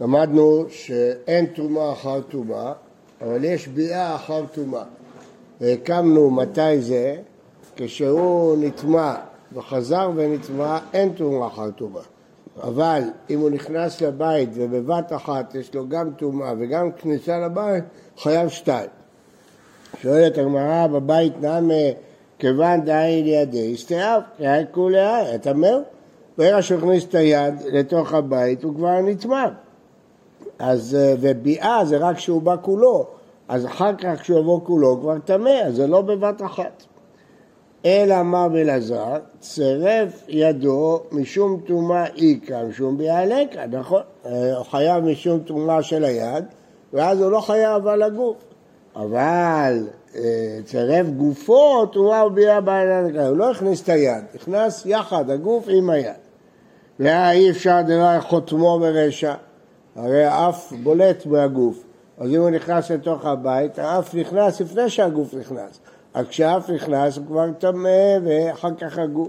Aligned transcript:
למדנו 0.00 0.64
שאין 0.68 1.46
טומאה 1.46 1.92
אחר 1.92 2.20
טומאה, 2.20 2.72
אבל 3.20 3.44
יש 3.44 3.68
ביאה 3.68 4.14
אחר 4.14 4.44
טומאה. 4.54 4.84
והקמנו 5.60 6.30
מתי 6.30 6.80
זה, 6.80 7.16
כשהוא 7.76 8.56
נטמע 8.60 9.14
וחזר 9.52 10.10
ונטמע, 10.14 10.78
אין 10.92 11.12
טומאה 11.12 11.46
אחר 11.46 11.70
טומאה. 11.70 12.02
אבל 12.62 13.02
אם 13.30 13.38
הוא 13.38 13.50
נכנס 13.50 14.00
לבית 14.00 14.48
ובבת 14.54 15.12
אחת 15.12 15.54
יש 15.54 15.74
לו 15.74 15.88
גם 15.88 16.10
טומאה 16.16 16.52
וגם 16.58 16.92
כניסה 16.92 17.38
לבית, 17.38 17.84
חייב 18.18 18.48
שתיים. 18.48 18.90
שואלת 20.02 20.38
הגמרא, 20.38 20.86
בבית 20.86 21.32
נמה 21.40 21.74
כיוון 22.38 22.84
דאי 22.84 23.22
לידי, 23.22 23.72
הסתיו, 23.74 24.20
היה 24.38 24.66
כולי, 24.66 25.34
אתה 25.34 25.50
אומר? 25.50 25.80
ברגע 26.38 26.62
שהוא 26.62 26.78
הכניס 26.78 27.04
את 27.04 27.14
היד 27.14 27.54
לתוך 27.72 28.14
הבית 28.14 28.64
הוא 28.64 28.74
כבר 28.74 29.00
נטמע. 29.00 29.48
אז, 30.58 30.96
אה, 31.00 31.14
וביאה 31.20 31.84
זה 31.84 31.96
רק 31.96 32.16
כשהוא 32.16 32.42
בא 32.42 32.56
כולו, 32.62 33.06
אז 33.48 33.66
אחר 33.66 33.94
כך 33.94 34.20
כשהוא 34.20 34.38
יבוא 34.38 34.60
כולו 34.64 34.88
הוא 34.88 35.00
כבר 35.00 35.18
טמא, 35.24 35.62
אז 35.66 35.76
זה 35.76 35.86
לא 35.86 36.00
בבת 36.00 36.42
אחת. 36.42 36.82
אלא 37.84 38.20
אמר 38.20 38.48
בלעזר, 38.48 39.16
צירף 39.40 40.24
ידו 40.28 41.00
משום 41.12 41.60
טומאה 41.66 42.06
איכא, 42.06 42.64
משום 42.68 42.98
ביאה 42.98 43.26
לקא, 43.26 43.66
נכון? 43.70 44.02
אה, 44.26 44.56
הוא 44.56 44.64
חייב 44.64 45.04
משום 45.04 45.38
טומאה 45.38 45.82
של 45.82 46.04
היד, 46.04 46.44
ואז 46.92 47.20
הוא 47.20 47.30
לא 47.30 47.40
חייב 47.40 47.86
על 47.86 48.02
הגוף. 48.02 48.36
אבל 48.96 49.86
אה, 50.16 50.58
צירף 50.64 51.06
גופו, 51.06 51.86
טומאה 51.86 52.26
וביאה 52.26 52.60
בעיה 52.60 53.02
לקא, 53.02 53.18
הוא 53.18 53.36
לא 53.36 53.50
הכניס 53.50 53.82
את 53.82 53.88
היד, 53.88 54.24
הכנס 54.34 54.86
יחד 54.86 55.30
הגוף 55.30 55.64
עם 55.68 55.90
היד. 55.90 56.12
ואי 57.00 57.50
אפשר 57.50 57.80
דברי 57.82 58.20
חותמו 58.20 58.78
ברשע, 58.80 59.34
הרי 59.96 60.24
האף 60.24 60.72
בולט 60.82 61.26
מהגוף, 61.26 61.84
אז 62.18 62.30
אם 62.30 62.40
הוא 62.40 62.50
נכנס 62.50 62.90
לתוך 62.90 63.26
הבית, 63.26 63.78
האף 63.78 64.14
נכנס 64.14 64.60
לפני 64.60 64.90
שהגוף 64.90 65.34
נכנס. 65.34 65.80
אז 66.14 66.26
כשהאף 66.26 66.70
נכנס 66.70 67.16
הוא 67.16 67.26
כבר 67.26 67.52
טמא 67.58 68.18
ואחר 68.24 68.74
כך 68.74 68.98
הגוף. 68.98 69.28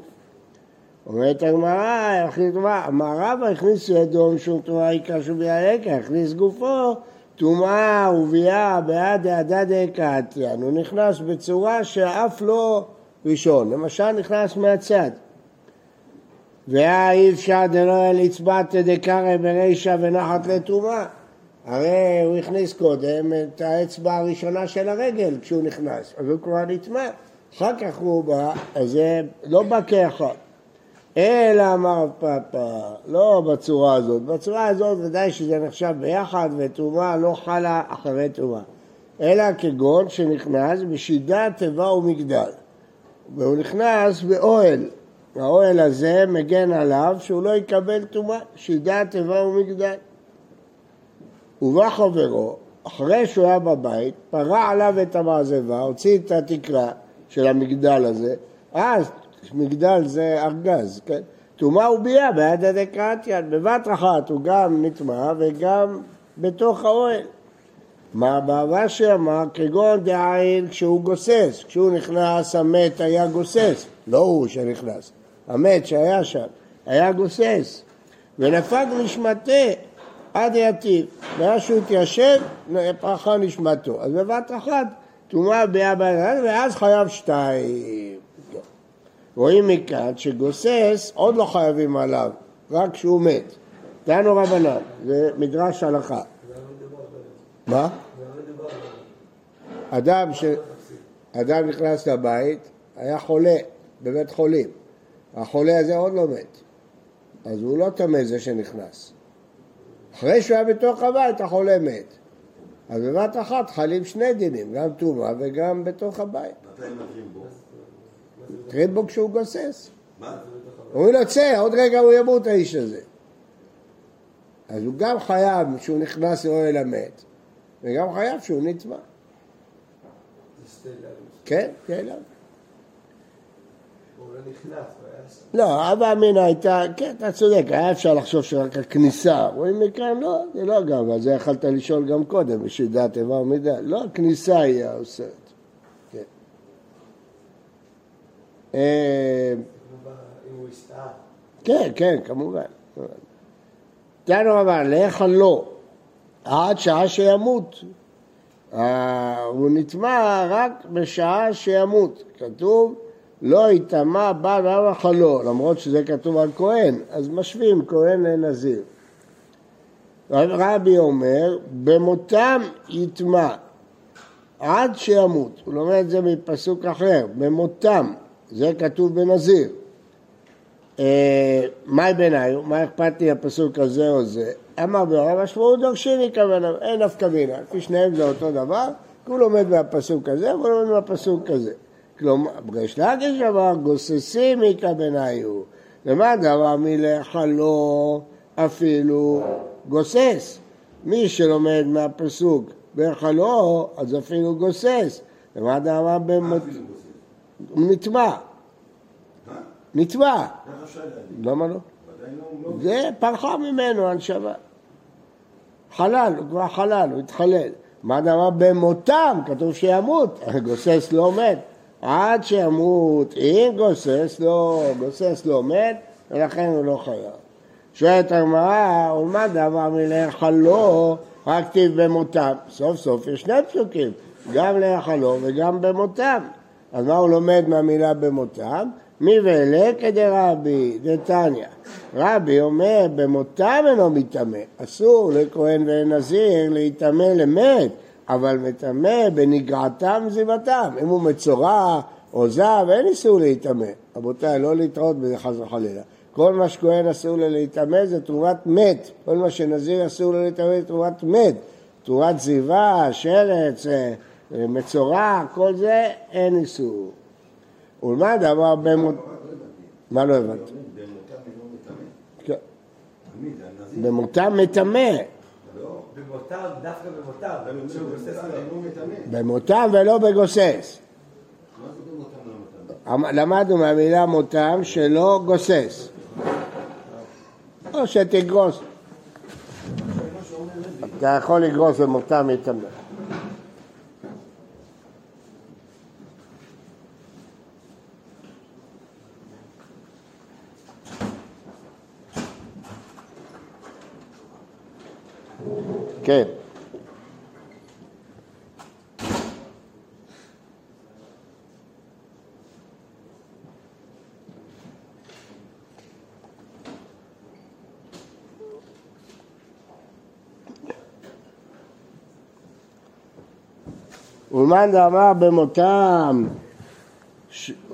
אומרת 1.07 1.43
הגמרא, 1.43 2.25
הכניס 2.27 2.53
טומאה, 2.53 2.87
אמר 2.87 3.17
רבא 3.17 3.47
הכניס 3.47 3.89
ידו 3.89 4.31
משום 4.31 4.61
טומאה 4.61 4.89
עיקר 4.89 5.21
שביעה 5.21 5.73
יקר, 5.73 5.91
הכניס 5.91 6.33
גופו 6.33 6.95
טומאה 7.35 8.11
וביאה 8.13 8.81
בעד 8.81 9.27
העדה 9.27 9.63
דקתיין, 9.65 10.61
הוא 10.61 10.71
נכנס 10.71 11.19
בצורה 11.19 11.83
שהאף 11.83 12.41
לא 12.41 12.85
ראשון, 13.25 13.69
למשל 13.69 14.11
נכנס 14.11 14.57
מהצד. 14.57 15.11
ואי 16.69 17.31
אפשר 17.31 17.63
דלא 17.71 18.11
לצבעת 18.11 18.75
דקרא 18.75 19.37
ברישא 19.37 19.95
ונחת 19.99 20.47
לטומאה. 20.47 21.05
הרי 21.65 22.21
הוא 22.25 22.37
הכניס 22.37 22.73
קודם 22.73 23.33
את 23.33 23.61
האצבע 23.61 24.17
הראשונה 24.17 24.67
של 24.67 24.89
הרגל 24.89 25.33
כשהוא 25.41 25.63
נכנס, 25.63 26.13
אז 26.17 26.29
הוא 26.29 26.39
כבר 26.43 26.65
נטמע. 26.67 27.07
אחר 27.55 27.71
כך 27.79 27.97
הוא 27.97 28.23
בא, 28.23 28.53
אז 28.75 28.91
זה 28.91 29.21
לא 29.43 29.63
בא 29.63 29.79
כאחד. 29.87 30.33
אלא 31.17 31.73
אמר 31.73 32.07
פאפה, 32.19 32.79
לא 33.07 33.41
בצורה 33.51 33.95
הזאת. 33.95 34.21
בצורה 34.21 34.67
הזאת 34.67 34.97
ודאי 35.01 35.31
שזה 35.31 35.59
נחשב 35.59 35.93
ביחד 35.99 36.49
וטומאה 36.57 37.17
לא 37.17 37.33
חלה 37.33 37.81
אחרי 37.87 38.29
טומאה. 38.29 38.61
אלא 39.21 39.43
כגון 39.57 40.09
שנכנס 40.09 40.79
בשידת 40.89 41.57
תיבה 41.57 41.91
ומגדל. 41.91 42.49
והוא 43.35 43.57
נכנס 43.57 44.21
באוהל. 44.21 44.89
האוהל 45.35 45.79
הזה 45.79 46.25
מגן 46.27 46.71
עליו 46.71 47.17
שהוא 47.19 47.43
לא 47.43 47.55
יקבל 47.55 48.05
טומאה, 48.05 48.39
שידת 48.55 49.11
תיבה 49.11 49.43
ומגדל. 49.45 49.95
ובא 51.61 51.89
חברו, 51.89 52.57
אחרי 52.83 53.27
שהוא 53.27 53.45
היה 53.45 53.59
בבית, 53.59 54.15
פרע 54.29 54.59
עליו 54.59 54.95
את 55.01 55.15
המעזבה, 55.15 55.79
הוציא 55.79 56.17
את 56.17 56.31
התקרה 56.31 56.91
של 57.29 57.47
המגדל 57.47 58.05
הזה, 58.05 58.35
אז 58.73 59.11
מגדל 59.53 60.05
זה 60.05 60.43
ארגז, 60.43 61.01
כן? 61.05 61.21
טומאה 61.55 61.91
וביאה 61.91 62.31
ביד 62.31 62.65
הדקרטיה, 62.65 63.41
בבת 63.41 63.87
אחת 63.93 64.29
הוא 64.29 64.41
גם 64.41 64.85
נטמע 64.85 65.33
וגם 65.37 66.01
בתוך 66.37 66.85
האוהל. 66.85 67.21
מה 68.13 68.39
בעבר 68.39 68.87
שאמר, 68.87 69.43
כגון 69.53 70.03
דעין 70.03 70.67
כשהוא 70.67 71.01
גוסס, 71.01 71.63
כשהוא 71.67 71.91
נכנס 71.91 72.55
המת 72.55 73.01
היה 73.01 73.27
גוסס, 73.27 73.85
לא 74.07 74.17
הוא 74.17 74.47
שנכנס, 74.47 75.11
המת 75.49 75.85
שהיה 75.85 76.23
שם, 76.23 76.45
היה 76.85 77.11
גוסס, 77.11 77.81
ונפג 78.39 78.85
נשמתה 79.03 79.51
עד 80.33 80.55
יתיב, 80.55 81.05
ואז 81.37 81.61
שהוא 81.61 81.77
התיישב, 81.77 82.37
פרחה 82.99 83.37
נשמתו. 83.37 84.01
אז 84.01 84.11
בבת 84.11 84.51
אחת 84.57 84.87
טומאה 85.27 85.67
ביאה 85.67 85.95
בעיניים, 85.95 86.43
ואז 86.43 86.75
חייב 86.75 87.07
שתיים. 87.07 88.17
רואים 89.35 89.67
מכאן 89.67 90.17
שגוסס 90.17 91.11
עוד 91.15 91.35
לא 91.35 91.45
חייבים 91.45 91.97
עליו, 91.97 92.31
רק 92.71 92.93
כשהוא 92.93 93.21
מת. 93.21 93.53
דנו 94.07 94.35
רבנן, 94.35 94.77
זה 95.05 95.29
מדרש 95.37 95.83
הלכה. 95.83 96.21
מה? 97.67 97.89
אדם, 99.89 100.33
ש... 100.33 100.43
אדם 101.33 101.69
נכנס 101.69 102.07
לבית, 102.07 102.59
היה 102.97 103.19
חולה 103.19 103.55
בבית 104.01 104.31
חולים. 104.31 104.69
החולה 105.33 105.79
הזה 105.79 105.97
עוד 105.97 106.13
לא 106.13 106.27
מת, 106.27 106.57
אז 107.45 107.61
הוא 107.61 107.77
לא 107.77 107.89
טמא 107.89 108.23
זה 108.23 108.39
שנכנס. 108.39 109.13
אחרי 110.13 110.41
שהוא 110.41 110.55
היה 110.55 110.63
בתוך 110.63 111.03
הבית, 111.03 111.41
החולה 111.41 111.79
מת. 111.79 112.13
אז 112.89 113.01
בבת 113.01 113.37
אחת 113.37 113.69
חלים 113.69 114.05
שני 114.05 114.33
דינים, 114.33 114.73
גם 114.73 114.93
טומאה 114.97 115.33
וגם 115.39 115.83
בתוך 115.83 116.19
הבית. 116.19 116.55
מתי 116.73 116.81
מתרים 116.81 117.33
בו? 117.33 117.43
מתרים 118.49 118.93
בו 118.93 119.07
כשהוא 119.07 119.29
גוסס. 119.29 119.89
מה? 120.19 120.37
אומרים 120.93 121.13
לו, 121.13 121.25
צא, 121.25 121.59
עוד 121.59 121.73
רגע 121.73 121.99
הוא 121.99 122.13
ימות 122.13 122.47
האיש 122.47 122.75
הזה. 122.75 123.01
אז 124.69 124.83
הוא 124.83 124.93
גם 124.97 125.19
חייב 125.19 125.67
שהוא 125.77 125.99
נכנס 125.99 126.45
לאוהל 126.45 126.77
המת, 126.77 127.23
וגם 127.83 128.13
חייב 128.13 128.41
שהוא 128.41 128.61
נטמע. 128.63 128.97
כן, 131.45 131.71
כן. 131.85 132.05
לא, 135.53 135.93
אבא 135.93 136.11
אמינא 136.11 136.39
הייתה, 136.39 136.83
כן, 136.97 137.13
אתה 137.17 137.31
צודק, 137.31 137.65
היה 137.67 137.91
אפשר 137.91 138.13
לחשוב 138.13 138.41
שרק 138.41 138.77
הכניסה, 138.77 139.47
רואים 139.47 139.79
מכאן, 139.79 140.19
לא, 140.19 140.43
זה 140.53 140.65
לא 140.65 140.83
גם, 140.83 141.19
זה 141.19 141.31
יכלת 141.31 141.65
לשאול 141.65 142.05
גם 142.05 142.25
קודם, 142.25 142.63
בשביל 142.63 142.87
דעת 142.87 143.17
איבר 143.17 143.43
מידה, 143.43 143.81
לא 143.81 144.03
הכניסה 144.03 144.59
היא 144.59 144.85
האוסרת. 144.85 145.31
כן. 146.11 146.23
אה, 148.75 149.53
כן, 151.63 151.91
כן, 151.95 152.19
כמובן. 152.25 152.61
תנו 154.23 154.61
אבל, 154.61 154.87
לאיך 154.87 155.23
לא, 155.27 155.65
עד 156.43 156.79
שעה 156.79 157.07
שימות. 157.07 157.83
אה, 158.73 159.43
הוא 159.43 159.69
נטמע 159.73 160.47
רק 160.49 160.85
בשעה 160.85 161.53
שימות. 161.53 162.23
כתוב 162.37 162.95
לא 163.41 163.71
יטמע 163.71 164.33
בעל 164.33 164.67
רב 164.67 164.85
החלו, 164.85 165.41
למרות 165.43 165.79
שזה 165.79 166.03
כתוב 166.03 166.37
על 166.37 166.49
כהן, 166.55 166.99
אז 167.11 167.29
משווים 167.29 167.85
כהן 167.87 168.23
לנזיר. 168.23 168.81
רבי 170.31 170.97
אומר, 170.97 171.57
במותם 171.83 172.61
יטמע 172.89 173.49
עד 174.59 174.91
שימות. 174.95 175.61
הוא 175.65 175.73
לומד 175.73 175.93
את 175.93 176.09
זה 176.09 176.21
מפסוק 176.21 176.85
אחר, 176.85 177.25
במותם, 177.37 178.13
זה 178.51 178.71
כתוב 178.79 179.15
בנזיר. 179.15 179.69
אה, 180.99 181.65
מהי 181.85 182.13
בעיניי? 182.13 182.55
מה 182.63 182.83
אכפת 182.83 183.13
לי 183.19 183.31
הפסוק 183.31 183.79
הזה 183.79 184.09
או 184.09 184.25
זה? 184.25 184.51
אמר 184.83 185.05
ברב 185.05 185.43
משמעות 185.43 185.79
דורשיני 185.79 186.31
כוונה, 186.33 186.71
אין 186.81 187.01
נפקא 187.01 187.25
מינה, 187.25 187.61
לפי 187.61 187.81
שניהם 187.81 188.15
זה 188.15 188.23
אותו 188.23 188.51
דבר, 188.51 188.87
כי 189.25 189.31
הוא 189.31 189.39
לומד 189.39 189.69
מהפסוק 189.69 190.29
הזה 190.29 190.55
והוא 190.55 190.69
לומד 190.69 190.89
מהפסוק 190.89 191.49
הזה. 191.49 191.73
כלומר, 192.19 192.51
בריש 192.65 192.99
לקיש 192.99 193.41
אמר 193.41 193.75
גוססים 193.83 194.63
איכא 194.63 194.93
בניו. 194.93 195.61
למה 196.05 196.35
דבר 196.35 196.75
מלאכלו 196.75 198.21
אפילו 198.55 199.43
גוסס? 199.89 200.59
מי 201.03 201.29
שלומד 201.29 201.83
מהפסוק 201.87 202.69
בהיכלו, 202.93 203.89
אז 203.97 204.17
אפילו 204.17 204.55
גוסס. 204.55 205.21
למה 205.55 205.79
דבר 205.79 206.19
במות... 206.25 206.61
נטמע. 207.75 208.31
נטמע. 209.95 210.47
למה 211.41 211.67
לא? 211.67 211.77
זה 212.81 213.09
פרחה 213.19 213.57
ממנו 213.57 214.07
הנשמה. 214.07 214.53
חלל, 215.95 216.33
הוא 216.37 216.45
כבר 216.49 216.67
חלל, 216.67 217.09
הוא 217.11 217.19
התחלל. 217.19 217.69
מה 218.03 218.21
דבר 218.21 218.49
במותם? 218.49 219.39
כתוב 219.45 219.73
שימות, 219.73 220.39
גוסס 220.65 221.09
לא 221.11 221.31
מת. 221.31 221.68
עד 222.01 222.43
שימות, 222.43 223.33
אם 223.37 223.71
גוסס 223.77 224.37
לא, 224.39 224.83
גוסס 224.99 225.41
לא 225.45 225.63
מת, 225.63 225.95
ולכן 226.31 226.65
הוא 226.65 226.85
לא 226.85 227.01
חייב. 227.05 227.31
שואלת 227.93 228.31
הגמרא, 228.31 229.13
ומה 229.13 229.47
דבר 229.47 229.89
מלאכלו 229.89 231.17
רק 231.47 231.69
כתיב 231.69 232.01
במותם? 232.03 232.53
סוף 232.69 232.97
סוף 232.97 233.27
יש 233.27 233.41
שני 233.41 233.53
פסוקים, 233.69 234.11
גם 234.53 234.79
לאכלו 234.79 235.37
וגם 235.41 235.81
במותם. 235.81 236.43
אז 236.93 237.05
מה 237.05 237.17
הוא 237.17 237.29
לומד 237.29 237.63
מהמילה 237.67 238.13
במותם? 238.13 238.89
מי 239.21 239.39
ואלה 239.39 239.91
כדרבי, 239.99 240.97
דתניא. 241.03 241.65
רבי 242.15 242.61
אומר, 242.61 243.07
במותם 243.15 243.83
אינו 243.87 244.09
מטמא. 244.09 244.57
אסור 244.83 245.31
לכהן 245.33 245.81
ולנזיר 245.87 246.69
להיטמא 246.69 247.23
למת, 247.23 247.91
אבל 248.29 248.57
מטמא 248.57 249.29
בנגעתם 249.29 250.23
זיבתם. 250.29 250.89
אם 251.01 251.07
הוא 251.07 251.21
מצורע 251.21 252.01
או 252.33 252.49
זב, 252.49 252.85
אין 252.89 253.07
איסור 253.07 253.39
להיטמא. 253.39 253.85
רבותיי, 254.15 254.59
לא 254.59 254.75
להתראות 254.75 255.17
בזה 255.17 255.37
חס 255.37 255.53
וחלילה. 255.59 256.01
כל 256.31 256.53
מה 256.53 256.69
שכהן 256.69 257.07
אסור 257.07 257.37
לו 257.37 257.49
להיטמא 257.49 258.05
זה 258.05 258.21
תרומת 258.21 258.57
מת. 258.65 259.09
כל 259.25 259.37
מה 259.37 259.49
שנזיר 259.49 260.05
אסור 260.05 260.33
לו 260.33 260.41
להיטמא 260.41 260.79
זה 260.79 260.85
תרומת 260.85 261.23
מת. 261.23 261.55
תרומת 262.03 262.39
זיווה, 262.39 263.09
שרץ, 263.11 263.87
אה, 263.87 264.13
מצורע, 264.51 265.43
כל 265.53 265.75
זה 265.75 266.07
אין 266.31 266.57
איסור. 266.57 267.11
ולמד 268.03 268.43
אמר 268.51 268.75
במות... 268.75 269.15
מה 270.11 270.25
לא 270.25 270.35
הבנתי? 270.35 270.71
במותם 274.01 274.53
מטמא. 274.57 275.09
במותם, 276.27 276.69
דווקא 276.81 277.09
במותם. 277.09 277.55
במותם 279.31 279.89
ולא 279.93 280.17
בגוסס. 280.17 280.99
למדנו 283.31 283.77
מהמילה 283.77 284.25
מותם 284.25 284.79
שלא 284.83 285.41
גוסס. 285.45 286.09
או 287.93 288.07
שתגרוס. 288.07 288.79
אתה 291.17 291.27
יכול 291.27 291.61
לגרוס 291.61 291.99
במותם 291.99 292.47
מטמא. 292.47 292.98
כן. 306.29 306.43
ומאן 324.51 324.91
דאמר 324.91 325.33
במותם 325.33 326.47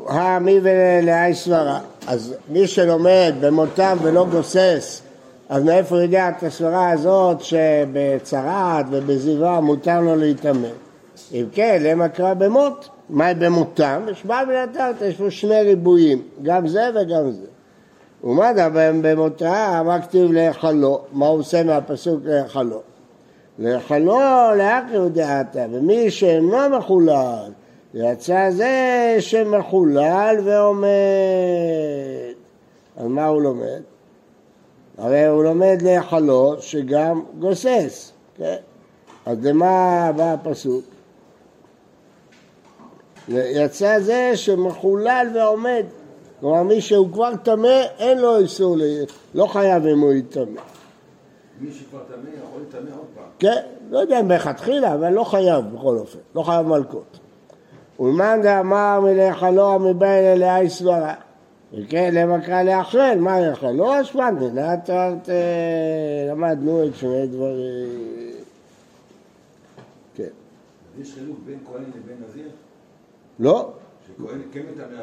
המי 0.07 0.59
ולאי 0.63 1.33
סברה. 1.33 1.79
אז 2.07 2.33
מי 2.49 2.67
שלומד 2.67 3.33
במותם 3.39 3.97
ולא 4.01 4.25
גוסס 4.31 5.04
אז 5.49 5.63
מאיפה 5.63 6.01
יודע 6.01 6.29
את 6.29 6.43
הסברה 6.43 6.91
הזאת 6.91 7.41
שבצרעת 7.41 8.85
ובזיווה 8.91 9.59
מותר 9.61 10.01
לו 10.01 10.15
להיטמא? 10.15 10.67
אם 11.33 11.45
כן, 11.51 11.77
למה 11.81 12.09
קרא 12.09 12.33
במות? 12.33 12.89
מהי 13.09 13.33
במותם? 13.33 14.05
יש 14.11 14.25
בעל 14.25 14.45
מן 14.45 14.55
התרת, 14.55 15.01
יש 15.01 15.15
פה 15.15 15.31
שני 15.31 15.61
ריבועים, 15.61 16.21
גם 16.43 16.67
זה 16.67 16.89
וגם 16.95 17.31
זה. 17.31 17.47
ומה 18.23 18.53
דבר 18.53 18.91
במותם? 19.01 19.83
מה 19.85 20.01
כתיב 20.01 20.31
להיכלו? 20.31 21.01
מה 21.11 21.27
הוא 21.27 21.39
עושה 21.39 21.63
מהפסוק 21.63 22.19
להיכלו? 22.23 22.81
להיכלו 23.59 24.19
לאחר 24.57 25.07
דעתה, 25.07 25.65
ומי 25.71 26.11
שאינו 26.11 26.69
מחולל, 26.77 27.51
יצא 27.93 28.49
זה 28.51 29.15
שמחולל 29.19 30.35
ועומד. 30.43 30.89
אז 32.97 33.07
מה 33.07 33.25
הוא 33.25 33.41
לומד? 33.41 33.94
הרי 34.97 35.25
הוא 35.25 35.43
לומד 35.43 35.77
להיכלות 35.81 36.61
שגם 36.61 37.23
גוסס, 37.39 38.11
כן? 38.37 38.55
אז 39.25 39.45
למה 39.45 40.11
בא 40.15 40.33
הפסוק? 40.33 40.83
יצא 43.29 43.99
זה 43.99 44.31
שמחולל 44.35 45.27
ועומד. 45.35 45.83
כלומר, 46.39 46.63
מי 46.63 46.81
שהוא 46.81 47.13
כבר 47.13 47.35
טמא, 47.43 47.81
אין 47.99 48.17
לו 48.17 48.37
איסור, 48.37 48.77
לא 49.35 49.45
חייב 49.45 49.85
אם 49.85 49.99
הוא 49.99 50.13
יטמא. 50.13 50.61
מי 51.61 51.71
שכבר 51.71 51.99
טמא 52.07 52.29
יכול 52.43 52.61
לטמא 52.61 52.79
עוד 52.79 53.05
פעם. 53.15 53.23
כן, 53.39 53.61
לא 53.89 53.99
יודע 53.99 54.19
אם 54.19 54.27
מלכתחילה, 54.27 54.93
אבל 54.93 55.13
לא 55.13 55.23
חייב 55.23 55.65
בכל 55.73 55.97
אופן, 55.97 56.19
לא 56.35 56.43
חייב 56.43 56.67
מלכות. 56.67 57.19
ולמאן 57.99 58.39
דאמר 58.43 58.99
מלאכלו 58.99 59.79
מבא 59.79 60.07
אלה 60.07 60.35
לאי 60.35 60.69
סברה. 60.69 61.13
וכן, 61.75 62.41
קרא 62.45 62.63
לאחרן, 62.63 63.19
מה 63.19 63.39
יכול? 63.39 63.71
לא 63.71 64.01
אשפנתי, 64.01 64.45
נתרת, 64.45 65.29
למדנו 66.29 66.87
את 66.87 66.95
שני 66.95 67.27
דברים. 67.27 68.33
כן. 70.15 70.27
יש 71.01 71.13
חילוק 71.13 71.37
בין 71.45 71.57
כהן 71.67 71.83
לבין 71.83 72.17
נזיר? 72.29 72.49
לא. 73.39 73.71
שכהן 74.07 74.41
כן 74.51 74.61
מטמא 74.71 75.01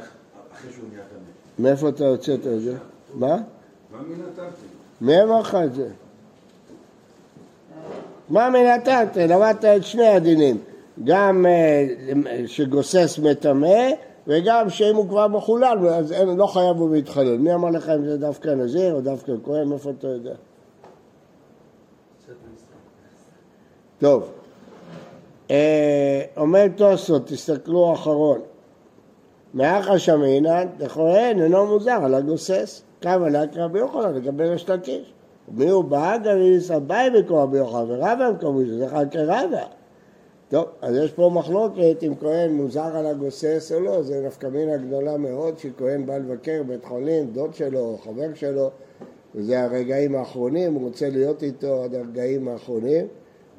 אחרי 0.52 0.72
שהוא 0.72 0.84
נהיה 0.92 1.02
טמא. 1.02 1.68
מאיפה 1.68 1.88
אתה 1.88 2.04
הוצאת 2.04 2.46
את 2.46 2.60
זה? 2.60 2.76
מה? 3.14 3.36
מה 5.00 5.22
אמר 5.22 5.40
לך 5.40 5.54
את 5.64 5.74
זה? 5.74 5.88
מה 8.30 8.50
תרתי? 8.84 9.26
למדת 9.26 9.64
את 9.64 9.84
שני 9.84 10.08
הדינים. 10.08 10.58
גם 11.04 11.46
אה, 11.46 11.86
שגוסס 12.46 13.18
מטמא 13.22 13.88
וגם 14.26 14.70
שאם 14.70 14.96
הוא 14.96 15.08
כבר 15.08 15.28
מחולל, 15.28 15.88
אז 15.88 16.12
אין, 16.12 16.36
לא 16.36 16.46
חייב 16.46 16.76
הוא 16.76 16.94
להתחלל. 16.94 17.38
מי 17.38 17.54
אמר 17.54 17.70
לך 17.70 17.88
אם 17.88 18.04
זה 18.04 18.18
דווקא 18.18 18.48
נזיר 18.48 18.94
או 18.94 19.00
דווקא 19.00 19.32
כהן? 19.44 19.68
מאיפה 19.68 19.90
אתה 19.90 20.08
יודע? 20.08 20.34
טוב. 23.98 24.30
אה, 25.50 26.22
אומר 26.36 26.66
תוספות, 26.76 27.26
תסתכלו 27.26 27.92
אחרון. 27.92 28.40
מאחה 29.54 29.98
שמינן, 29.98 30.66
לכהן 30.78 31.42
אינו 31.42 31.66
מוזר 31.66 31.98
על 32.04 32.14
הגוסס. 32.14 32.82
כמה 33.00 33.28
להקרא 33.28 33.66
ביוחנן 33.66 34.14
לגבי 34.14 34.48
ריש 34.48 34.68
לקיש. 34.68 35.12
מי 35.48 35.68
הוא 35.68 35.84
בא? 35.84 36.16
גליס 36.16 36.70
אביי 36.70 37.10
בקורא 37.10 37.46
ביוחנן 37.46 37.84
ורבא 37.88 38.30
מקומי, 38.36 38.64
זה 38.66 38.88
חכה 38.88 39.06
כרבא. 39.10 39.64
טוב, 40.52 40.66
אז 40.80 40.96
יש 40.96 41.12
פה 41.12 41.30
מחלוקת 41.34 42.02
אם 42.02 42.14
כהן 42.20 42.52
מוזר 42.52 42.96
על 42.96 43.06
הגוסס 43.06 43.72
או 43.74 43.80
לא, 43.80 44.02
זה 44.02 44.26
נפקא 44.26 44.46
מינה 44.46 44.76
גדולה 44.76 45.16
מאוד 45.16 45.58
שכהן 45.58 46.06
בא 46.06 46.16
לבקר 46.16 46.62
בית 46.62 46.84
חולים, 46.84 47.26
דוד 47.26 47.54
שלו, 47.54 47.98
חבר 48.04 48.34
שלו, 48.34 48.70
וזה 49.34 49.62
הרגעים 49.62 50.14
האחרונים, 50.14 50.74
הוא 50.74 50.82
רוצה 50.82 51.08
להיות 51.08 51.42
איתו 51.42 51.82
עד 51.84 51.94
הרגעים 51.94 52.48
האחרונים, 52.48 53.06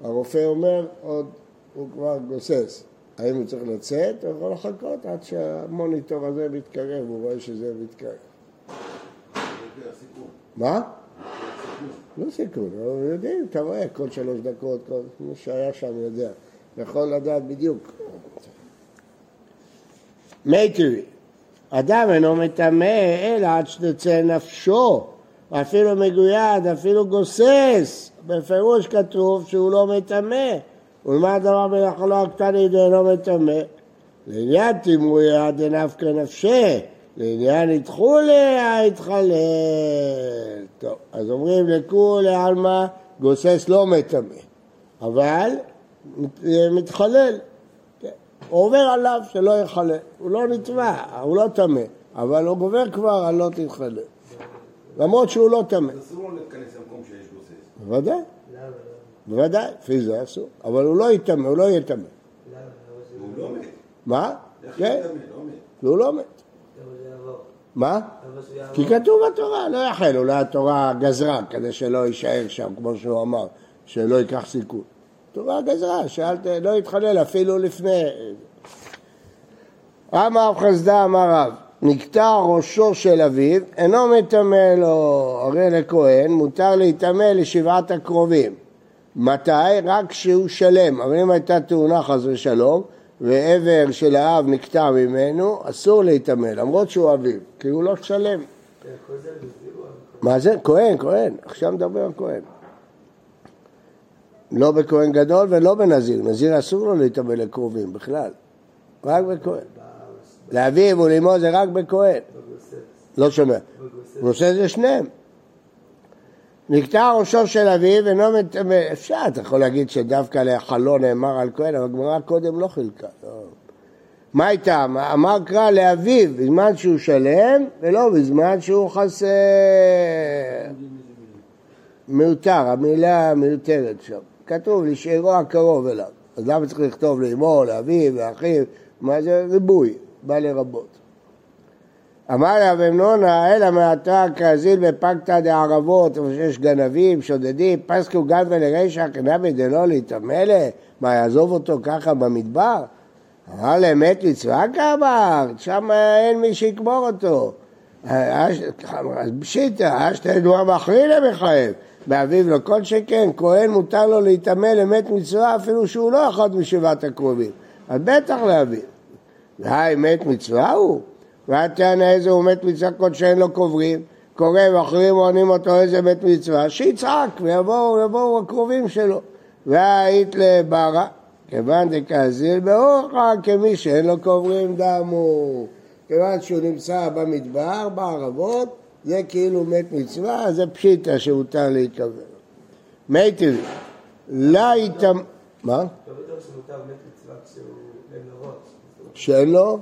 הרופא 0.02 0.46
אומר, 0.46 0.88
עוד 1.02 1.30
הוא 1.76 1.88
כבר 1.94 2.18
גוסס. 2.28 2.84
האם 3.18 3.36
הוא 3.36 3.46
צריך 3.46 3.64
לצאת, 3.68 4.24
הוא 4.24 4.32
יכול 4.32 4.52
לחכות 4.52 5.06
עד 5.06 5.24
שהמוניטור 5.24 6.26
הזה 6.26 6.50
מתקרב, 6.50 7.06
הוא 7.08 7.24
רואה 7.24 7.40
שזה 7.40 7.74
מתקרב. 7.84 8.18
מה? 10.56 10.82
לא 12.18 12.32
סיכון, 12.32 12.70
אבל 12.84 13.12
יודעים, 13.12 13.46
אתה 13.50 13.62
רואה 13.62 13.88
כל 13.88 14.10
שלוש 14.10 14.40
דקות, 14.40 14.82
כל 14.88 15.02
מי 15.20 15.36
שהיה 15.36 15.74
שם 15.74 15.98
יודע. 15.98 16.30
יכול 16.78 17.08
לדעת 17.16 17.44
בדיוק. 17.48 17.92
מי 20.46 20.70
טבעי, 20.70 21.02
אדם 21.70 22.10
אינו 22.14 22.36
מטמא 22.36 23.16
אלא 23.24 23.48
עד 23.48 23.68
שתצא 23.68 24.22
נפשו, 24.22 25.04
אפילו 25.52 25.96
מגויד, 25.96 26.68
אפילו 26.74 27.08
גוסס, 27.08 28.12
בפירוש 28.28 28.88
כתוב 28.88 29.48
שהוא 29.48 29.72
לא 29.72 29.88
מטמא. 29.88 30.58
ולמה 31.06 31.36
הדבר 31.36 31.68
בנחלו 31.68 32.16
הקטני 32.16 32.70
דאינו 32.70 33.04
מטמא? 33.04 33.60
לעניין 34.28 34.78
תימויה 34.78 35.52
דנפקא 35.52 36.06
נפשי, 36.06 36.80
לעניין 37.18 37.70
ידחולי 37.70 38.60
היתחלל. 38.60 39.32
טוב, 40.80 40.96
אז 41.12 41.30
אומרים 41.30 41.68
לכולי 41.68 42.36
עלמא 42.36 42.86
גוסס 43.20 43.66
לא 43.70 43.86
מטמא, 43.86 44.36
אבל 45.02 45.50
מתחלל. 46.72 47.38
כן. 48.00 48.10
הוא 48.50 48.66
עובר 48.66 48.78
עליו 48.78 49.22
שלא 49.32 49.52
יחלל. 49.52 49.98
הוא 50.20 50.32
לא 50.32 50.48
נטבע, 50.48 50.96
הוא 51.22 51.38
לא 51.38 51.46
טמא, 51.54 51.82
אבל 52.16 52.48
הוא 52.48 52.58
גובר 52.58 52.92
כבר 52.92 53.24
על 53.28 53.36
לא 53.36 53.50
תתחלל. 53.56 54.00
למרות 54.98 55.30
שהוא 55.30 55.50
לא 55.50 55.64
טמא. 55.70 55.94
אסור 56.00 56.24
לו 56.24 56.36
להיכנס 56.36 56.76
למקום 56.76 57.02
שיש 57.04 57.28
גוסס. 57.36 57.88
בוודאי. 57.88 58.18
בוודאי, 59.28 59.72
לפי 59.80 60.02
זה 60.02 60.24
אסור. 60.24 60.50
אבל 60.64 60.86
הוא 60.86 60.98
לא 60.98 61.12
יטמא, 61.12 61.48
הוא 61.48 61.58
לא 61.58 61.64
יהיה 61.64 61.82
טמא. 61.82 62.04
הוא 63.20 63.30
לא 63.38 63.50
מת. 63.50 63.66
מה? 64.06 64.36
כן. 64.78 65.02
לא. 65.84 65.90
הוא 65.90 65.98
לא 65.98 66.14
מת. 66.14 66.44
מה? 67.76 68.00
כי 68.74 68.86
כתוב 68.86 69.22
בתורה, 69.28 69.70
לא 69.70 69.78
יחל, 69.78 70.18
אולי 70.18 70.34
התורה 70.34 70.94
גזרה, 71.00 71.42
כדי 71.50 71.72
שלא 71.72 72.08
יישאר 72.08 72.46
שם, 72.48 72.74
כמו 72.78 72.98
שהוא 72.98 73.22
אמר, 73.22 73.48
שלא 73.86 74.16
ייקח 74.16 74.46
סיכון. 74.46 74.82
התורה 75.34 75.62
גזרה, 75.62 76.08
שאלת, 76.08 76.46
לא 76.62 76.78
יתחלל 76.78 77.18
אפילו 77.22 77.58
לפני. 77.58 78.04
אמר 80.14 80.50
רב 80.50 80.58
חסדה 80.58 81.04
אמר 81.06 81.30
רב, 81.30 81.54
נקטע 81.82 82.36
ראשו 82.36 82.96
של 82.96 83.22
אביו, 83.22 83.62
אינו 83.78 84.08
מטמא 84.08 84.74
לו, 84.78 85.38
הרי 85.42 85.70
לכהן, 85.70 86.32
מותר 86.32 86.76
להיטמא 86.76 87.24
לשבעת 87.24 87.92
הקרובים. 87.92 88.56
מתי? 89.16 89.52
רק 89.84 90.10
כשהוא 90.10 90.48
שלם, 90.48 91.02
אבל 91.02 91.16
אם 91.16 91.32
הייתה 91.32 91.60
תאונה 91.60 92.02
חס 92.02 92.22
ושלום, 92.26 92.84
ואיבר 93.22 93.92
של 93.92 94.16
האב 94.16 94.48
נקטע 94.48 94.92
ממנו, 94.92 95.60
אסור 95.64 96.04
להיטמא, 96.04 96.48
למרות 96.48 96.90
שהוא 96.90 97.14
אביו, 97.14 97.40
כי 97.60 97.68
הוא 97.68 97.84
לא 97.84 97.96
שלם. 97.96 98.40
מה 100.22 100.40
זה? 100.40 100.56
כהן, 100.64 100.98
כהן, 100.98 101.36
עכשיו 101.46 101.72
מדבר 101.72 102.06
על 102.06 102.12
כהן. 102.18 102.42
לא 104.54 104.72
בכהן 104.72 105.12
גדול 105.12 105.48
ולא 105.50 105.76
בנזיר, 105.76 106.22
נזיר 106.24 106.60
אסור 106.60 106.86
לו 106.86 106.96
להיטמא 106.96 107.34
לקרובים 107.34 107.94
בכלל, 107.94 108.32
רק 109.06 109.24
בכהן. 109.24 109.64
לאביו 110.52 111.00
ולאמו 111.00 111.40
זה 111.40 111.50
רק 111.50 111.70
בכהן. 111.70 112.22
לא 113.18 113.32
שומע. 113.32 113.58
בגוסס 114.18 114.40
זה 114.40 114.70
שניהם. 114.70 115.06
נקטע 116.70 117.12
ראשו 117.12 117.48
של 117.48 117.68
אביו 117.68 118.08
אינו 118.08 118.32
מטמא, 118.40 118.82
אפשר, 118.92 119.22
אתה 119.28 119.42
יכול 119.42 119.60
להגיד 119.60 119.90
שדווקא 119.90 120.40
לחלון 120.40 121.02
נאמר 121.02 121.40
על 121.40 121.50
כהן, 121.56 121.76
אבל 121.76 121.86
הגמרא 121.86 122.20
קודם 122.20 122.60
לא 122.60 122.68
חילקה. 122.68 123.08
לא. 123.24 123.44
מה 124.34 124.48
הייתה? 124.48 124.86
אמר 125.14 125.38
קרא 125.46 125.72
לאביו 125.72 126.30
בזמן 126.38 126.78
שהוא 126.78 126.98
שלם 126.98 127.66
ולא 127.82 128.10
בזמן 128.10 128.62
שהוא 128.62 128.90
חסר. 128.90 129.28
מיותר, 132.08 132.52
המילה 132.52 133.34
מיותרת 133.36 134.02
שם. 134.02 134.20
כתוב 134.48 134.86
לשארו 134.86 135.34
הקרוב 135.34 135.88
אליו. 135.88 136.08
אז 136.38 136.48
למה 136.48 136.68
צריך 136.68 136.80
לכתוב 136.80 137.22
לאמו, 137.22 137.64
לאביו, 137.64 138.16
לאחיו? 138.16 138.64
מה 139.02 139.22
זה 139.22 139.46
ריבוי, 139.50 139.94
בא 140.24 140.40
לרבות. 140.40 140.88
אמר 142.34 142.58
רב 142.62 142.80
אמנונה, 142.80 143.56
אלא 143.56 143.72
מעתה 143.72 144.26
כזיל 144.36 144.80
בפקתא 144.90 145.40
דערבות, 145.40 146.18
איפה 146.18 146.30
שיש 146.36 146.60
גנבים, 146.60 147.22
שודדים, 147.22 147.80
פסקו 147.86 148.24
גד 148.24 148.46
ולרישא, 148.50 149.06
כנבי 149.14 149.52
דלא 149.52 149.88
להתעמלה, 149.88 150.70
מה 151.02 151.14
יעזוב 151.14 151.52
אותו 151.52 151.80
ככה 151.84 152.14
במדבר? 152.14 152.84
אמר 153.54 153.80
להם, 153.80 154.00
מת 154.00 154.24
מצווה 154.24 154.66
כאמר, 154.74 155.48
שם 155.58 155.90
אין 155.92 156.42
מי 156.42 156.54
שיקבור 156.54 157.10
אותו. 157.10 157.54
אז 158.04 158.64
פשיטא, 159.40 160.12
אשתא 160.12 160.40
דואר 160.40 160.64
מחרין 160.64 161.10
למחייב. 161.10 161.74
באביב 162.08 162.50
לא 162.50 162.58
כל 162.64 162.84
שכן, 162.84 163.30
כהן 163.38 163.70
מותר 163.70 164.08
לו 164.08 164.22
להתעמל 164.22 164.74
למת 164.74 165.10
מצווה 165.10 165.56
אפילו 165.56 165.88
שהוא 165.88 166.12
לא 166.12 166.30
אחד 166.30 166.56
משבעת 166.56 167.04
הקרובים. 167.04 167.52
אז 167.90 168.02
בטח 168.04 168.38
לאביב. 168.48 168.82
והי 169.60 169.96
מת 169.96 170.26
מצווה 170.26 170.72
הוא? 170.72 171.02
והטענה 171.48 172.12
איזה 172.12 172.30
הוא 172.30 172.44
מת 172.44 172.64
מצווה 172.64 172.92
כל 172.92 173.14
שאין 173.14 173.40
לו 173.40 173.50
קוברים, 173.50 174.02
קורא 174.36 174.62
ואחרים 174.74 175.16
עונים 175.16 175.50
אותו 175.50 175.76
איזה 175.76 176.02
מת 176.02 176.24
מצווה, 176.24 176.70
שיצעק 176.70 177.30
ויבואו 177.42 178.40
הקרובים 178.40 178.90
שלו. 178.90 179.22
והיית 179.66 180.36
לברה, 180.36 181.08
כיוון 181.48 181.90
דקזיל 181.90 182.60
באורחה 182.60 183.32
כמי 183.44 183.76
שאין 183.76 184.06
לו 184.06 184.18
קוברים 184.18 184.76
דמו. 184.76 185.66
כיוון 186.08 186.42
שהוא 186.42 186.60
נמצא 186.64 187.10
במדבר, 187.10 187.90
בערבות, 187.90 188.83
זה 189.06 189.22
כאילו 189.30 189.64
מת 189.64 189.92
מצווה, 189.92 190.54
זה 190.54 190.68
פשיטה 190.68 191.20
שהותר. 191.20 191.70
מי 193.10 193.32
טבעי, 193.32 193.58
לא 194.30 194.74
איתם... 194.74 195.18
מה? 195.64 195.84
שאין 199.14 199.52
לו? 199.52 199.80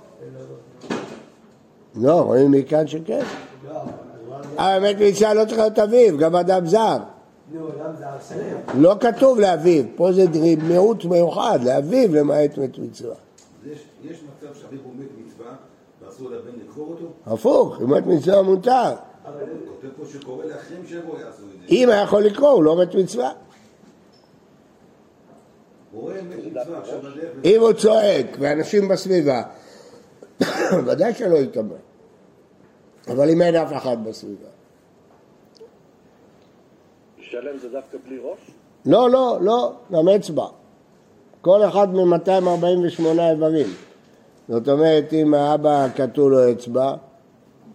לא, 1.96 2.22
רואים 2.22 2.51
מכאן 2.51 2.88
שכן. 2.88 3.24
האמת 4.58 4.96
מצווה 5.00 5.34
לא 5.34 5.46
צריך 5.46 5.58
להיות 5.58 5.80
אביו, 5.80 6.18
גם 6.18 6.36
אדם 6.36 6.66
זר. 6.66 6.98
לא 8.74 8.96
כתוב 9.00 9.40
לאביו, 9.40 9.84
פה 9.96 10.12
זה 10.12 10.25
מיעוט 10.68 11.06
מיוחד, 11.06 11.60
לאביו 11.63 12.16
למעט 12.16 12.58
מת 12.58 12.78
מצווה. 12.78 13.16
יש 13.66 13.84
מצב 14.04 14.54
שאביו 14.62 14.80
הוא 14.84 14.94
מת 14.98 15.08
לבן 16.30 16.60
לקבור 16.66 16.88
אותו? 16.88 17.34
הפוך, 17.34 17.82
אם 17.82 17.94
מת 17.94 18.06
מצווה 18.06 18.42
מותר. 18.42 18.94
כותב 19.24 19.88
פה 19.98 20.04
שקורא 20.06 20.46
לאחרים 20.46 20.86
שיבואו 20.88 21.20
יעשו 21.20 21.44
את 21.44 21.70
זה. 21.70 21.75
אם 21.75 21.90
היה 21.90 22.01
יכול 22.01 22.24
לקרוא, 22.24 22.50
הוא 22.50 22.63
לא 22.63 22.82
מת 22.82 22.96
מצווה. 22.96 23.32
אם 27.46 27.62
הוא 27.62 27.74
צועק 27.74 28.25
ואנשים 28.40 28.88
בסביבה, 28.88 29.44
ודאי 30.86 31.13
שלא 31.13 31.38
יתאמן. 31.38 31.75
אבל 33.08 33.30
אם 33.30 33.42
אין 33.42 33.56
אף 33.56 33.74
אחד 33.74 33.98
בסביבה. 34.04 34.48
שלם 37.20 37.58
זה 37.62 37.70
דווקא 37.70 37.98
בלי 38.06 38.18
ראש? 38.18 38.40
לא, 38.86 39.10
לא, 39.10 39.38
לא, 39.42 39.74
גם 39.92 40.10
אצבע. 40.10 40.46
כל 41.42 41.63
אחד 41.63 41.94
מ-248 41.94 43.22
איברים. 43.32 43.68
זאת 44.51 44.70
אומרת, 44.70 45.13
אם 45.13 45.34
האבא 45.34 45.88
קטעו 45.96 46.29
לו 46.29 46.51
אצבע, 46.51 46.93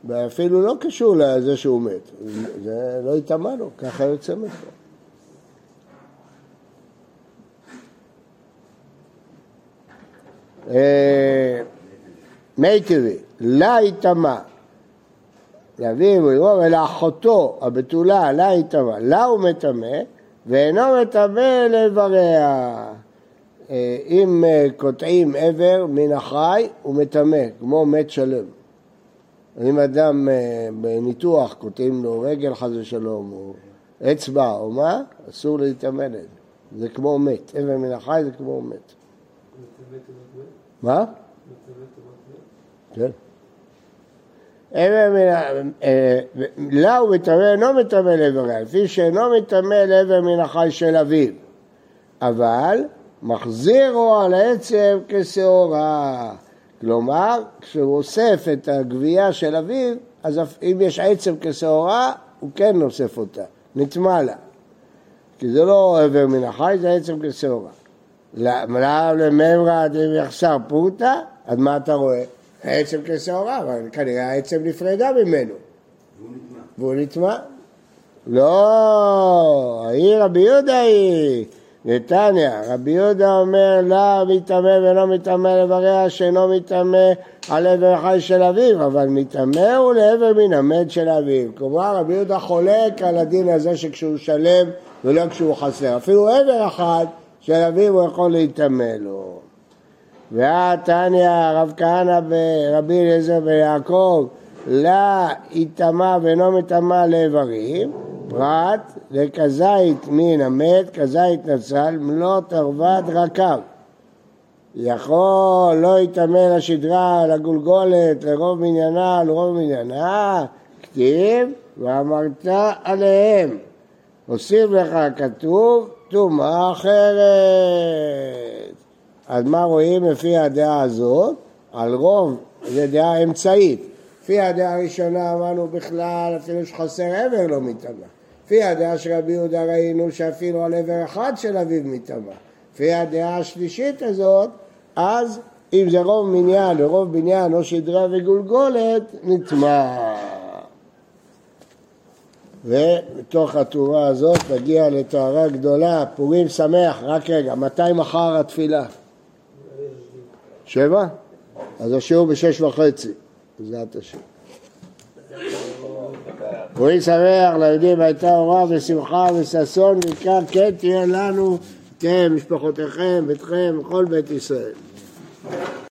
ואפילו 0.04 0.62
לא 0.62 0.74
קשור 0.80 1.16
לזה 1.16 1.56
שהוא 1.56 1.82
מת, 1.82 2.10
זה 2.64 3.00
לא 3.04 3.16
יטמע 3.16 3.56
לו, 3.56 3.70
ככה 3.78 4.04
יוצא 4.04 4.34
מפה. 4.34 4.66
אה, 10.70 11.62
מי 12.58 12.80
טבעי, 12.80 13.16
לה 13.40 13.76
יטמע, 13.82 14.38
לאביו 15.78 16.24
ולאמו 16.24 16.60
ולאחותו 16.64 17.58
הבתולה 17.60 18.32
לה 18.32 18.54
יטמע, 18.54 18.98
לה 18.98 19.24
הוא 19.24 19.40
מטמא 19.40 19.96
ואינו 20.46 20.82
מטמא 21.02 21.66
לאיבריה. 21.70 23.05
אה, 23.70 23.98
אם 24.06 24.44
אה, 24.44 24.66
קוטעים 24.76 25.36
איבר 25.36 25.86
מן 25.88 26.12
החי 26.12 26.68
הוא 26.82 26.94
מטמא, 26.94 27.44
כמו 27.60 27.86
מת 27.86 28.10
שלם. 28.10 28.44
אם 29.62 29.78
אדם 29.78 30.28
אה, 30.28 30.68
בניתוח 30.80 31.54
קוטעים 31.54 32.04
לו 32.04 32.20
רגל 32.20 32.54
חס 32.54 32.70
ושלום, 32.80 33.32
או 33.32 33.52
אצבע 34.12 34.52
או 34.52 34.70
מה, 34.70 35.02
אסור 35.30 35.58
להתאמן 35.58 36.14
את 36.14 36.28
זה. 36.78 36.88
כמו 36.88 37.18
מת. 37.18 37.56
אבן 37.56 37.76
מן 37.76 37.92
החי 37.92 38.20
זה 38.24 38.30
כמו 38.30 38.62
מת. 38.62 38.92
מה? 40.82 41.04
כן. 42.94 43.10
לה 46.70 46.98
הוא 46.98 47.14
מטמא, 47.14 47.52
אינו 47.52 47.72
מטמא 47.74 48.10
לאבריה, 48.10 48.60
לפי 48.60 48.88
שאינו 48.88 49.20
מטמא 49.38 49.74
לאבן 49.74 50.24
מן 50.24 50.40
החי 50.40 50.70
של 50.70 50.96
אביו. 50.96 51.32
אבל 52.20 52.78
מחזירו 53.22 54.16
על 54.16 54.34
העצם 54.34 54.98
כשעורה. 55.08 56.32
כלומר, 56.80 57.42
כשהוא 57.60 57.96
אוסף 57.96 58.44
את 58.52 58.68
הגבייה 58.68 59.32
של 59.32 59.56
אביו, 59.56 59.94
אז 60.22 60.40
אם 60.62 60.78
יש 60.80 60.98
עצם 60.98 61.34
כשעורה, 61.40 62.12
הוא 62.40 62.50
כן 62.54 62.82
אוסף 62.82 63.18
אותה, 63.18 63.42
נטמע 63.76 64.22
לה. 64.22 64.34
כי 65.38 65.52
זה 65.52 65.64
לא 65.64 66.02
עבר 66.02 66.26
מן 66.26 66.44
החי, 66.44 66.76
זה 66.80 66.92
עצם 66.92 67.16
כשעורה. 67.22 67.70
למה 68.34 69.12
לממרא 69.12 69.86
אם 69.86 70.14
יחסר 70.24 70.56
פורתא, 70.68 71.14
אז 71.46 71.58
מה 71.58 71.76
אתה 71.76 71.94
רואה? 71.94 72.24
העצם 72.64 73.00
כשעורה, 73.04 73.58
אבל 73.58 73.88
כנראה 73.92 74.30
העצם 74.30 74.60
נפרדה 74.64 75.10
ממנו. 75.24 75.54
והוא 76.78 76.94
נטמע. 76.94 77.36
לא, 78.26 79.86
היא 79.88 80.16
רבי 80.16 80.40
יהודה 80.40 80.80
היא. 80.80 81.46
נתניא, 81.88 82.50
רבי 82.68 82.90
יהודה 82.90 83.38
אומר 83.38 83.80
לה 83.84 84.22
מטמא 84.28 84.78
ולא 84.82 85.06
מטמא 85.06 85.48
לבריה 85.48 86.10
שאינו 86.10 86.48
מטמא 86.48 87.12
על 87.50 87.66
עבר 87.66 87.92
החי 87.92 88.20
של 88.20 88.42
אביו, 88.42 88.86
אבל 88.86 89.06
מטמא 89.08 89.76
הוא 89.76 89.94
לעבר 89.94 90.32
מן 90.36 90.52
המת 90.52 90.90
של 90.90 91.08
אביו. 91.08 91.54
כלומר 91.54 91.96
רבי 91.96 92.14
יהודה 92.14 92.38
חולק 92.38 93.02
על 93.02 93.18
הדין 93.18 93.48
הזה 93.48 93.76
שכשהוא 93.76 94.16
שלם 94.16 94.66
ולא 95.04 95.28
כשהוא 95.28 95.54
חסר. 95.54 95.96
אפילו 95.96 96.28
עבר 96.28 96.66
אחד 96.66 97.06
של 97.40 97.52
אביו 97.52 97.98
הוא 97.98 98.08
יכול 98.08 98.32
להיטמא 98.32 98.92
לו. 99.00 99.38
והתניא, 100.32 101.30
רב 101.54 101.72
כהנא 101.76 102.20
ורבי 102.28 103.00
אליעזר 103.00 103.40
ויעקב, 103.44 104.26
לה 104.66 105.28
יטמא 105.52 106.18
ואינו 106.22 106.52
מטמא 106.52 107.06
לאיברים 107.06 107.92
פרט 108.28 108.92
לכזית 109.10 110.08
מן 110.08 110.40
המת, 110.40 110.90
כזית 110.94 111.46
נצל, 111.46 111.96
מלוא 111.98 112.40
תרוות 112.48 113.04
רקב. 113.08 113.60
יכול 114.74 115.74
לא 115.74 115.98
יטמא 116.00 116.56
לשדרה, 116.56 117.26
לגולגולת, 117.26 118.24
לרוב 118.24 118.60
מניינה, 118.60 119.24
לרוב 119.24 119.56
מניינה, 119.56 120.44
כתיב 120.82 121.48
ואמרת 121.78 122.46
עליהם. 122.84 123.58
הוסיף 124.26 124.70
לך 124.70 124.96
כתוב 125.16 125.88
טומאה 126.10 126.72
אחרת. 126.72 127.16
אז 129.28 129.44
מה 129.44 129.64
רואים 129.64 130.04
לפי 130.04 130.36
הדעה 130.36 130.82
הזאת? 130.82 131.36
על 131.72 131.94
רוב, 131.94 132.36
זו 132.64 132.82
דעה 132.92 133.22
אמצעית. 133.22 133.86
לפי 134.22 134.40
הדעה 134.40 134.74
הראשונה 134.74 135.32
אמרנו 135.32 135.68
בכלל, 135.68 136.34
אפילו 136.36 136.66
שחסר 136.66 137.14
עבר 137.14 137.46
לא 137.48 137.60
מטמא. 137.60 138.15
לפי 138.46 138.62
הדעה 138.62 138.98
של 138.98 139.12
רבי 139.12 139.32
יהודה 139.32 139.64
ראינו 139.64 140.12
שאפילו 140.12 140.64
על 140.64 140.74
עבר 140.74 141.04
אחד 141.04 141.32
של 141.36 141.56
אביו 141.56 141.82
מטמא. 141.84 142.32
לפי 142.74 142.92
הדעה 142.92 143.38
השלישית 143.38 144.02
הזאת, 144.02 144.50
אז 144.96 145.40
אם 145.72 145.86
זה 145.90 146.00
רוב 146.00 146.28
מניין 146.28 146.76
ורוב 146.80 147.12
בניין 147.12 147.54
או 147.54 147.64
שדרה 147.64 148.06
וגולגולת, 148.12 149.02
נטמע. 149.24 150.14
ומתוך 152.64 153.56
התאורה 153.56 154.06
הזאת 154.06 154.38
נגיע 154.50 154.90
לטהרה 154.90 155.48
גדולה, 155.48 156.04
פורים 156.16 156.48
שמח, 156.48 157.02
רק 157.02 157.30
רגע, 157.30 157.54
מתי 157.54 157.92
מחר 157.94 158.36
התפילה? 158.36 158.86
שבע? 160.64 161.06
אז 161.80 161.92
השיעור 161.92 162.26
בשש 162.26 162.60
וחצי, 162.60 163.12
בעזרת 163.58 163.96
השם. 163.96 164.18
פורים 166.76 167.00
שמח 167.00 167.54
ליהודים 167.60 168.00
הייתה 168.00 168.36
אורה 168.36 168.64
ושמחה 168.68 169.26
וששון 169.34 170.00
ועיקר 170.04 170.38
כן 170.50 170.70
תהיה 170.78 171.06
לנו, 171.06 171.58
אתם, 171.98 172.36
משפחותיכם, 172.36 173.24
ביתכם, 173.26 173.76
כל 173.82 174.04
בית 174.04 174.30
ישראל. 174.30 174.72